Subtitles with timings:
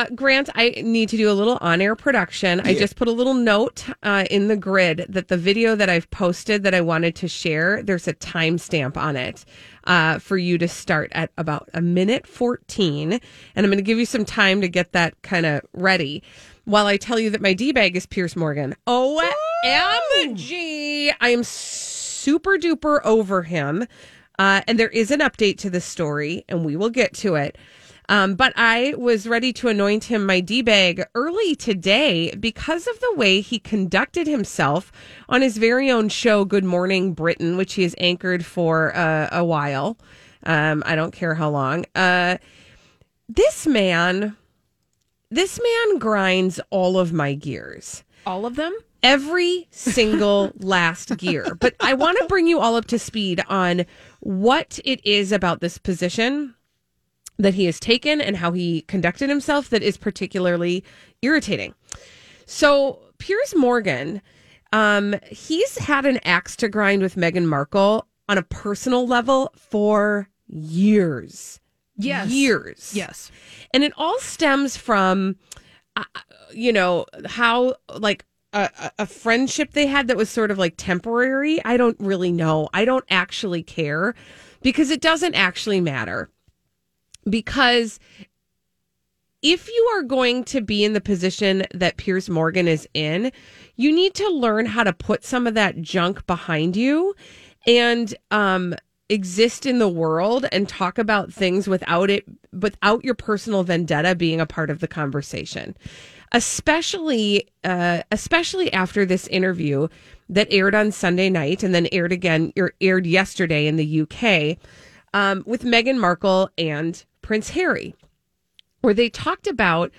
[0.00, 2.60] Uh, Grant, I need to do a little on air production.
[2.60, 6.10] I just put a little note uh, in the grid that the video that I've
[6.10, 9.44] posted that I wanted to share, there's a timestamp on it
[9.84, 13.12] uh, for you to start at about a minute 14.
[13.12, 13.20] And
[13.56, 16.22] I'm going to give you some time to get that kind of ready
[16.64, 18.74] while I tell you that my D bag is Piers Morgan.
[18.86, 21.12] OMG.
[21.20, 23.86] I am super duper over him.
[24.38, 27.58] Uh, and there is an update to the story, and we will get to it.
[28.10, 32.98] Um, but I was ready to anoint him my D bag early today because of
[32.98, 34.90] the way he conducted himself
[35.28, 39.44] on his very own show, Good Morning Britain, which he has anchored for uh, a
[39.44, 39.96] while.
[40.42, 41.84] Um, I don't care how long.
[41.94, 42.38] Uh,
[43.28, 44.36] this man,
[45.30, 48.02] this man grinds all of my gears.
[48.26, 48.76] All of them?
[49.04, 51.54] Every single last gear.
[51.54, 53.86] But I want to bring you all up to speed on
[54.18, 56.56] what it is about this position
[57.42, 60.84] that he has taken and how he conducted himself that is particularly
[61.22, 61.74] irritating.
[62.46, 64.22] So, Piers Morgan,
[64.72, 70.28] um, he's had an axe to grind with Meghan Markle on a personal level for
[70.46, 71.60] years.
[71.96, 72.30] Yes.
[72.30, 72.92] Years.
[72.94, 73.30] Yes.
[73.74, 75.36] And it all stems from,
[75.96, 76.04] uh,
[76.52, 80.74] you know, how like a, a- a friendship they had that was sort of like
[80.76, 81.62] temporary.
[81.64, 82.68] I don't really know.
[82.72, 84.14] I don't actually care
[84.62, 86.30] because it doesn't actually matter.
[87.30, 87.98] Because
[89.42, 93.32] if you are going to be in the position that Piers Morgan is in,
[93.76, 97.14] you need to learn how to put some of that junk behind you
[97.66, 98.74] and um
[99.08, 104.40] exist in the world and talk about things without it without your personal vendetta being
[104.40, 105.76] a part of the conversation.
[106.32, 109.88] Especially uh especially after this interview
[110.28, 114.58] that aired on Sunday night and then aired again aired yesterday in the UK
[115.12, 117.94] um, with Meghan Markle and Prince Harry
[118.80, 119.92] where they talked about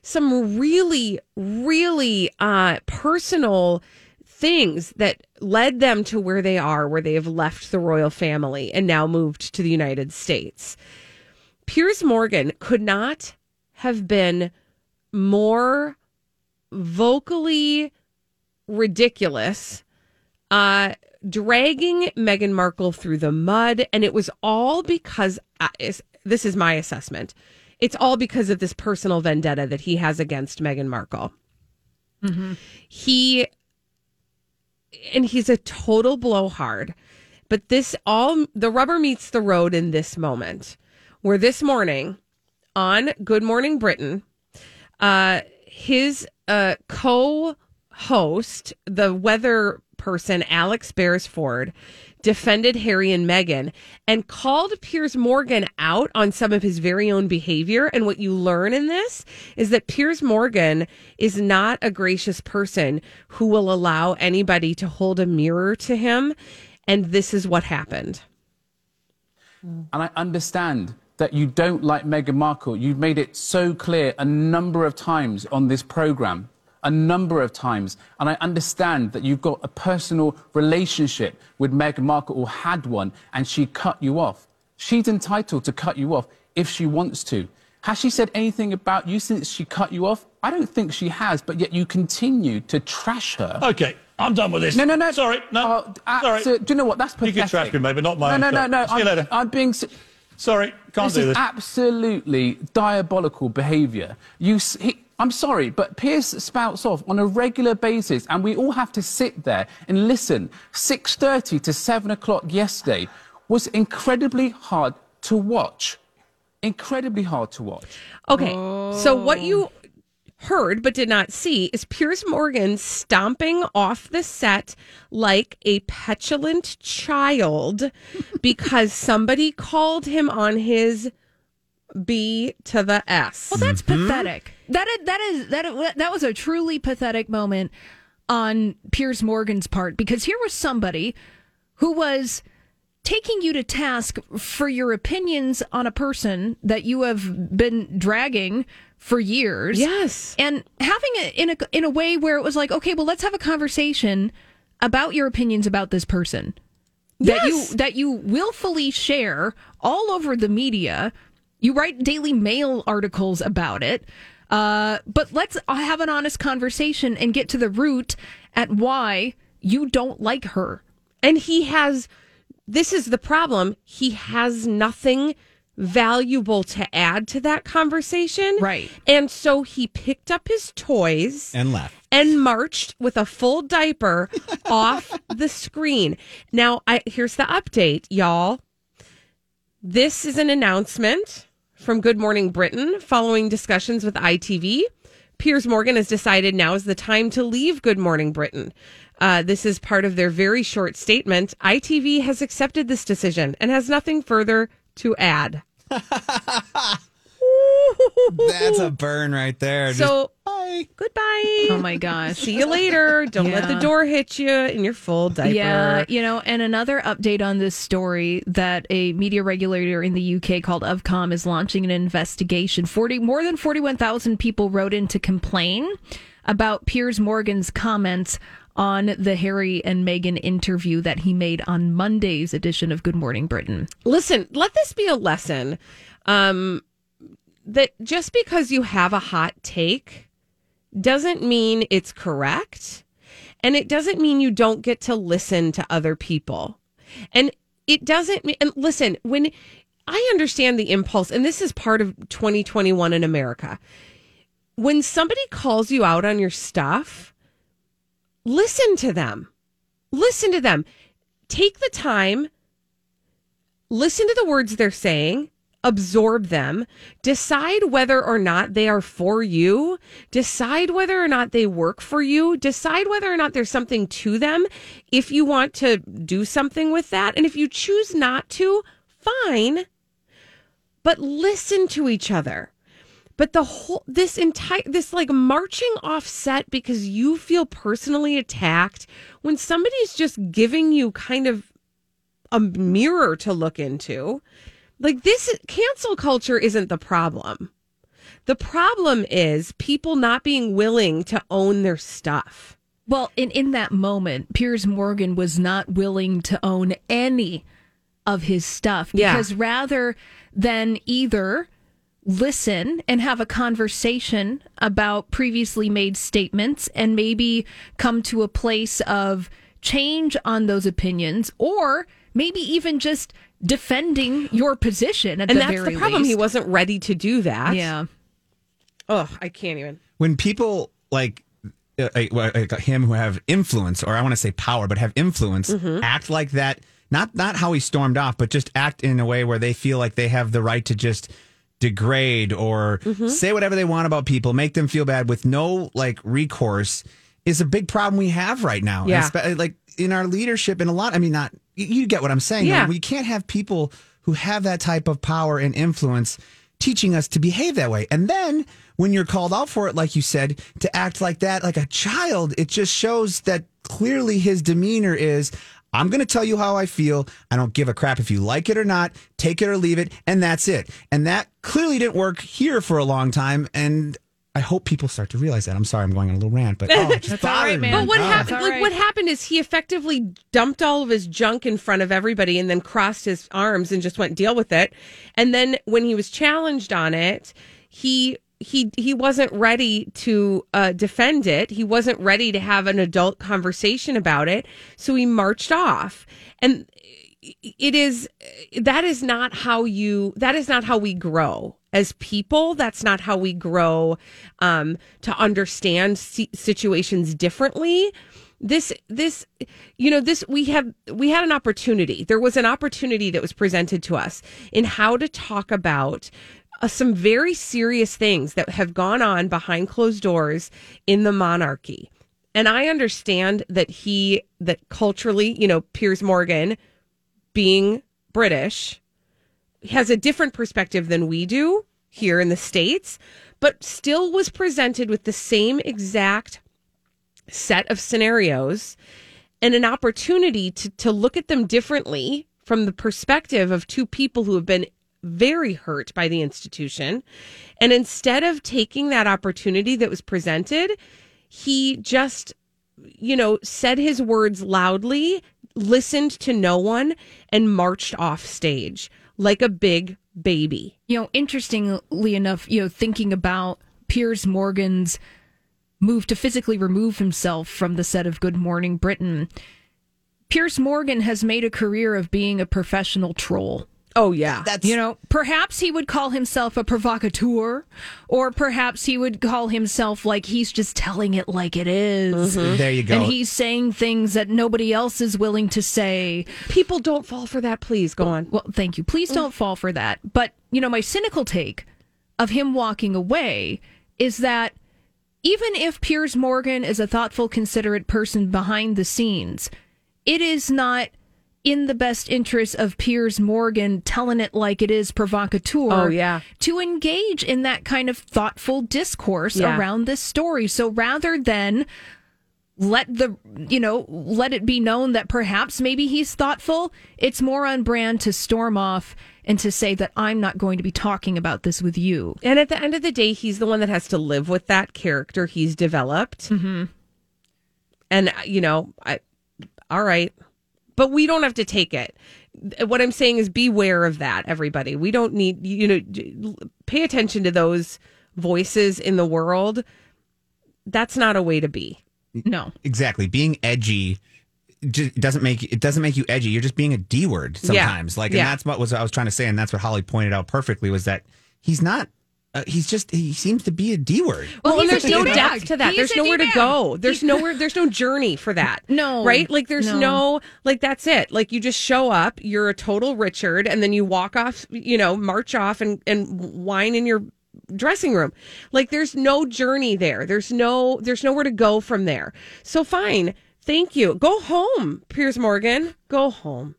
[0.00, 3.82] some really, really uh, personal
[4.24, 8.72] things that led them to where they are, where they have left the royal family
[8.72, 10.78] and now moved to the United States.
[11.66, 13.34] Piers Morgan could not
[13.72, 14.50] have been
[15.12, 15.98] more
[16.72, 17.92] vocally
[18.66, 19.84] ridiculous,
[20.50, 20.94] uh,
[21.28, 23.86] dragging Meghan Markle through the mud.
[23.92, 25.68] And it was all because, uh,
[26.24, 27.34] this is my assessment,
[27.80, 31.32] it's all because of this personal vendetta that he has against Meghan Markle.
[32.88, 33.46] He,
[35.14, 36.94] and he's a total blowhard.
[37.48, 40.76] But this all, the rubber meets the road in this moment,
[41.22, 42.18] where this morning
[42.76, 44.22] on Good Morning Britain,
[45.00, 51.72] uh, his uh, co-host, the weather person Alex Beresford,
[52.22, 53.72] defended Harry and Meghan
[54.06, 57.86] and called Piers Morgan out on some of his very own behavior.
[57.86, 59.24] And what you learn in this
[59.56, 60.86] is that Piers Morgan
[61.18, 66.34] is not a gracious person who will allow anybody to hold a mirror to him.
[66.86, 68.22] And this is what happened.
[69.62, 72.76] And I understand that you don't like Meghan Markle.
[72.76, 76.48] You've made it so clear a number of times on this program,
[76.84, 77.96] a number of times.
[78.20, 83.12] And I understand that you've got a personal relationship with Meghan Markle or had one,
[83.32, 84.46] and she cut you off.
[84.76, 87.48] She's entitled to cut you off if she wants to.
[87.82, 90.26] Has she said anything about you since she cut you off?
[90.42, 93.58] I don't think she has, but yet you continue to trash her.
[93.62, 94.76] Okay, I'm done with this.
[94.76, 95.10] No, no, no.
[95.12, 95.84] Sorry, no.
[96.06, 96.40] Oh, Sorry.
[96.42, 96.98] abso- Do you know what?
[96.98, 97.34] That's pathetic.
[97.36, 98.86] You can trash me, maybe not my No, own no, no, no.
[98.86, 99.28] See you I'm, later.
[99.30, 99.72] I'm being.
[100.36, 101.36] Sorry, can't this do is this.
[101.36, 104.16] absolutely diabolical behaviour.
[104.38, 108.70] You, he, I'm sorry, but Piers spouts off on a regular basis, and we all
[108.70, 110.50] have to sit there and listen.
[110.72, 113.08] 6:30 to 7 o'clock yesterday
[113.48, 115.98] was incredibly hard to watch.
[116.62, 117.98] Incredibly hard to watch.
[118.28, 118.52] Okay.
[118.52, 119.70] So what you
[120.42, 124.76] heard but did not see is Piers Morgan stomping off the set
[125.10, 127.90] like a petulant child
[128.40, 131.10] because somebody called him on his
[132.04, 133.48] B to the S.
[133.50, 134.06] Well, that's mm-hmm.
[134.06, 134.52] pathetic.
[134.68, 137.70] That is, that is that that was a truly pathetic moment
[138.28, 141.14] on Piers Morgan's part because here was somebody
[141.76, 142.42] who was
[143.04, 148.66] taking you to task for your opinions on a person that you have been dragging
[148.98, 149.78] for years.
[149.78, 150.34] Yes.
[150.38, 153.22] And having it in a in a way where it was like, okay, well, let's
[153.22, 154.30] have a conversation
[154.80, 156.54] about your opinions about this person.
[157.20, 157.70] That Yes.
[157.70, 161.12] you that you willfully share all over the media.
[161.60, 164.04] You write Daily Mail articles about it.
[164.50, 168.16] Uh, but let's have an honest conversation and get to the root
[168.54, 170.82] at why you don't like her.
[171.22, 172.08] And he has,
[172.66, 173.76] this is the problem.
[173.84, 175.34] He has nothing
[175.76, 178.56] valuable to add to that conversation.
[178.60, 178.90] Right.
[179.06, 181.94] And so he picked up his toys and left.
[182.10, 184.28] and marched with a full diaper
[184.66, 186.16] off the screen.
[186.52, 188.60] Now, I here's the update, y'all.
[189.82, 191.46] This is an announcement
[191.78, 194.82] from Good Morning Britain following discussions with ITV.
[195.38, 198.72] Piers Morgan has decided now is the time to leave Good Morning Britain.
[199.20, 201.54] Uh, this is part of their very short statement.
[201.60, 205.62] ITV has accepted this decision and has nothing further to add.
[205.88, 206.02] That's
[208.78, 209.94] a burn right there.
[209.94, 210.32] So,
[210.84, 210.88] bye.
[210.96, 211.66] goodbye.
[211.70, 212.38] Oh my gosh.
[212.38, 213.26] See you later.
[213.26, 215.50] Don't let the door hit you in your full diaper.
[215.50, 220.36] Yeah, you know, and another update on this story that a media regulator in the
[220.36, 222.86] UK called Ofcom is launching an investigation.
[222.86, 225.90] Forty more than forty-one thousand people wrote in to complain
[226.44, 228.38] about Piers Morgan's comments
[228.76, 233.46] on the Harry and Meghan interview that he made on Monday's edition of Good Morning
[233.46, 233.88] Britain.
[234.04, 235.78] Listen, let this be a lesson.
[236.26, 236.82] Um,
[237.66, 240.27] that just because you have a hot take
[241.00, 243.04] doesn't mean it's correct.
[243.60, 246.78] And it doesn't mean you don't get to listen to other people.
[247.32, 247.50] And
[247.86, 249.50] it doesn't mean, and listen, when
[250.06, 253.78] I understand the impulse, and this is part of 2021 in America,
[254.76, 257.34] when somebody calls you out on your stuff,
[258.44, 259.48] listen to them.
[260.12, 260.84] Listen to them.
[261.48, 262.48] Take the time
[263.90, 265.50] listen to the words they're saying,
[265.84, 266.86] absorb them,
[267.22, 269.98] decide whether or not they are for you,
[270.30, 274.38] decide whether or not they work for you, decide whether or not there's something to
[274.38, 274.66] them
[275.12, 277.36] if you want to do something with that.
[277.36, 279.84] And if you choose not to, fine.
[281.02, 282.72] But listen to each other.
[283.36, 289.06] But the whole this entire this like marching offset because you feel personally attacked
[289.42, 291.72] when somebody's just giving you kind of
[292.50, 294.42] a mirror to look into.
[295.00, 297.70] Like this cancel culture isn't the problem.
[298.46, 302.76] The problem is people not being willing to own their stuff.
[303.06, 307.64] Well, in, in that moment, Piers Morgan was not willing to own any
[308.26, 309.32] of his stuff Yeah.
[309.32, 310.14] because rather
[310.54, 311.68] than either
[312.24, 317.64] listen and have a conversation about previously made statements and maybe
[317.96, 319.48] come to a place of
[319.80, 325.84] change on those opinions or maybe even just defending your position at And the that's
[325.84, 326.24] the problem.
[326.24, 327.74] He wasn't ready to do that.
[327.74, 328.04] yeah.
[329.08, 330.00] Oh, I can't even.
[330.18, 331.44] when people like
[331.98, 335.12] uh, well, like him who have influence, or I want to say power, but have
[335.16, 336.04] influence, Mm-hmm.
[336.04, 336.80] act like that.
[337.10, 339.98] Not not how he stormed off, but just act in a way where they feel
[339.98, 341.30] like they have the right to just
[341.80, 343.28] degrade or Mm-hmm.
[343.28, 347.02] say whatever they want about people, make them feel bad with no like recourse.
[347.46, 349.06] Is a big problem we have right now.
[349.06, 349.22] Yeah.
[349.26, 351.14] espe- like in our leadership, and a lot.
[351.14, 351.52] I mean, not
[351.86, 352.66] you- get what I'm saying.
[352.66, 352.86] Yeah.
[352.86, 353.92] We can't have people
[354.22, 356.38] who have that type of power and influence
[356.80, 358.06] teaching us to behave that way.
[358.10, 358.64] And then
[358.96, 361.86] when you're called out for it, like you said, to act like that, like a
[361.86, 365.50] child, it just shows that clearly his demeanor is.
[365.92, 367.26] I'm going to tell you how I feel.
[367.50, 369.12] I don't give a crap if you like it or not.
[369.38, 370.12] Take it or leave it.
[370.26, 370.90] And that's it.
[371.10, 373.66] And that clearly didn't work here for a long time.
[373.72, 374.16] And
[374.58, 375.76] I hope people start to realize that.
[375.76, 377.90] I'm sorry, I'm going on a little rant, but oh, just all right, bothered me.
[377.92, 378.00] man.
[378.02, 378.24] But what Oh.
[378.24, 378.60] happened?
[378.60, 378.80] Like right.
[378.80, 382.68] what happened is he effectively dumped all of his junk in front of everybody, and
[382.68, 384.92] then crossed his arms and just went deal with it.
[385.36, 387.52] And then when he was challenged on it,
[387.88, 391.70] he he he wasn't ready to uh, defend it.
[391.70, 396.26] He wasn't ready to have an adult conversation about it, so he marched off.
[396.58, 396.90] And
[397.40, 398.28] it is
[398.80, 403.20] that is not how you that is not how we grow as people that's not
[403.20, 404.16] how we grow
[404.60, 408.12] um to understand si- situations differently
[408.60, 409.46] this this
[409.96, 413.52] you know this we have we had an opportunity there was an opportunity that was
[413.52, 414.42] presented to us
[414.72, 416.30] in how to talk about
[416.80, 420.70] uh, some very serious things that have gone on behind closed doors
[421.06, 422.10] in the monarchy.
[422.54, 426.76] And I understand that he, that culturally, you know, Piers Morgan
[427.52, 428.02] being
[428.32, 429.00] British
[429.90, 433.18] has a different perspective than we do here in the States,
[433.60, 436.60] but still was presented with the same exact
[437.48, 438.96] set of scenarios
[439.60, 444.44] and an opportunity to, to look at them differently from the perspective of two people
[444.44, 444.86] who have been
[445.22, 447.22] very hurt by the institution.
[447.80, 450.92] And instead of taking that opportunity that was presented,
[451.48, 452.52] he just,
[452.96, 455.42] you know, said his words loudly,
[455.74, 457.14] listened to no one,
[457.48, 460.98] and marched off stage like a big baby.
[461.06, 465.18] You know, interestingly enough, you know, thinking about Piers Morgan's
[466.00, 469.48] move to physically remove himself from the set of Good Morning Britain,
[470.48, 473.86] Piers Morgan has made a career of being a professional troll.
[474.18, 474.62] Oh, yeah.
[474.66, 477.84] That's You know, perhaps he would call himself a provocateur,
[478.26, 482.56] or perhaps he would call himself like he's just telling it like it is.
[482.56, 482.76] Mm-hmm.
[482.76, 483.14] there you go.
[483.14, 486.46] And he's saying things that nobody else is willing to say.
[486.68, 488.14] People don't fall for that, please.
[488.14, 488.48] Go on.
[488.50, 489.04] Well, thank you.
[489.04, 490.18] Please don't fall for that.
[490.32, 491.86] But, you know, my cynical take
[492.40, 493.80] of him walking away
[494.18, 494.74] is that
[495.44, 499.70] even if Piers Morgan is a thoughtful, considerate person behind the scenes,
[500.26, 501.08] it is not
[501.64, 505.92] in the best interest of Piers Morgan telling it like it is provocateur.
[505.92, 506.40] Oh, yeah.
[506.60, 509.76] To engage in that kind of thoughtful discourse Yeah.
[509.76, 510.66] around this story.
[510.68, 511.84] So rather than
[512.80, 513.36] let the
[513.68, 518.20] you know let it be known that perhaps maybe he's thoughtful it's more on brand
[518.20, 521.82] to storm off and to say that i'm not going to be talking about this
[521.82, 524.16] with you And at the end of the day, he's the one that has to
[524.18, 526.50] live with that character he's developed.
[526.50, 526.84] Mm-hmm.
[528.12, 529.18] And, uh, you know, I,
[529.90, 530.32] all right.
[530.98, 532.16] But we don't have to take it.
[532.86, 534.96] What I'm saying is beware of that, everybody.
[534.96, 536.54] We don't need, you know,
[536.86, 537.98] pay attention to those
[538.36, 539.84] voices in the world.
[540.86, 542.02] That's not a way to be.
[542.44, 544.18] no exactly being edgy
[544.90, 548.16] just doesn't make it doesn't make you edgy you're just being a d word sometimes
[548.18, 548.44] like and Yeah.
[548.50, 550.90] that's what was i was trying to say and that's what holly pointed out perfectly
[550.90, 551.22] was that
[551.60, 552.08] he's not
[552.54, 555.66] uh, he's just he seems to be a d word Well, Well, there's no depth
[555.66, 555.90] to that.
[555.94, 556.54] He's There's nowhere to D-bag.
[556.54, 556.96] go.
[556.96, 557.54] There's nowhere.
[557.54, 558.80] There's no journey for that.
[558.88, 559.22] No.
[559.24, 559.48] right?
[559.50, 559.98] Like there's No.
[559.98, 560.40] no.
[560.64, 561.30] like that's it.
[561.30, 562.40] Like you just show up.
[562.42, 564.64] You're a total Richard, and then you walk off.
[564.70, 567.22] You know, march off and and whine in your
[567.76, 568.32] dressing room.
[568.72, 570.24] Like there's no journey there.
[570.24, 570.98] There's no.
[571.02, 572.32] There's nowhere to go from there.
[572.62, 573.34] So fine.
[573.60, 574.14] Thank you.
[574.14, 575.94] Go home, Piers Morgan.
[576.08, 576.76] Go home.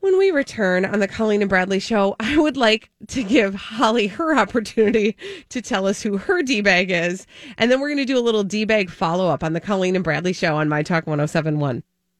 [0.00, 4.06] When we return on the Colleen and Bradley show, I would like to give Holly
[4.06, 5.14] her opportunity
[5.50, 7.26] to tell us who her D bag is.
[7.58, 9.94] And then we're going to do a little D bag follow up on the Colleen
[9.94, 11.82] and Bradley show on My Talk 1071.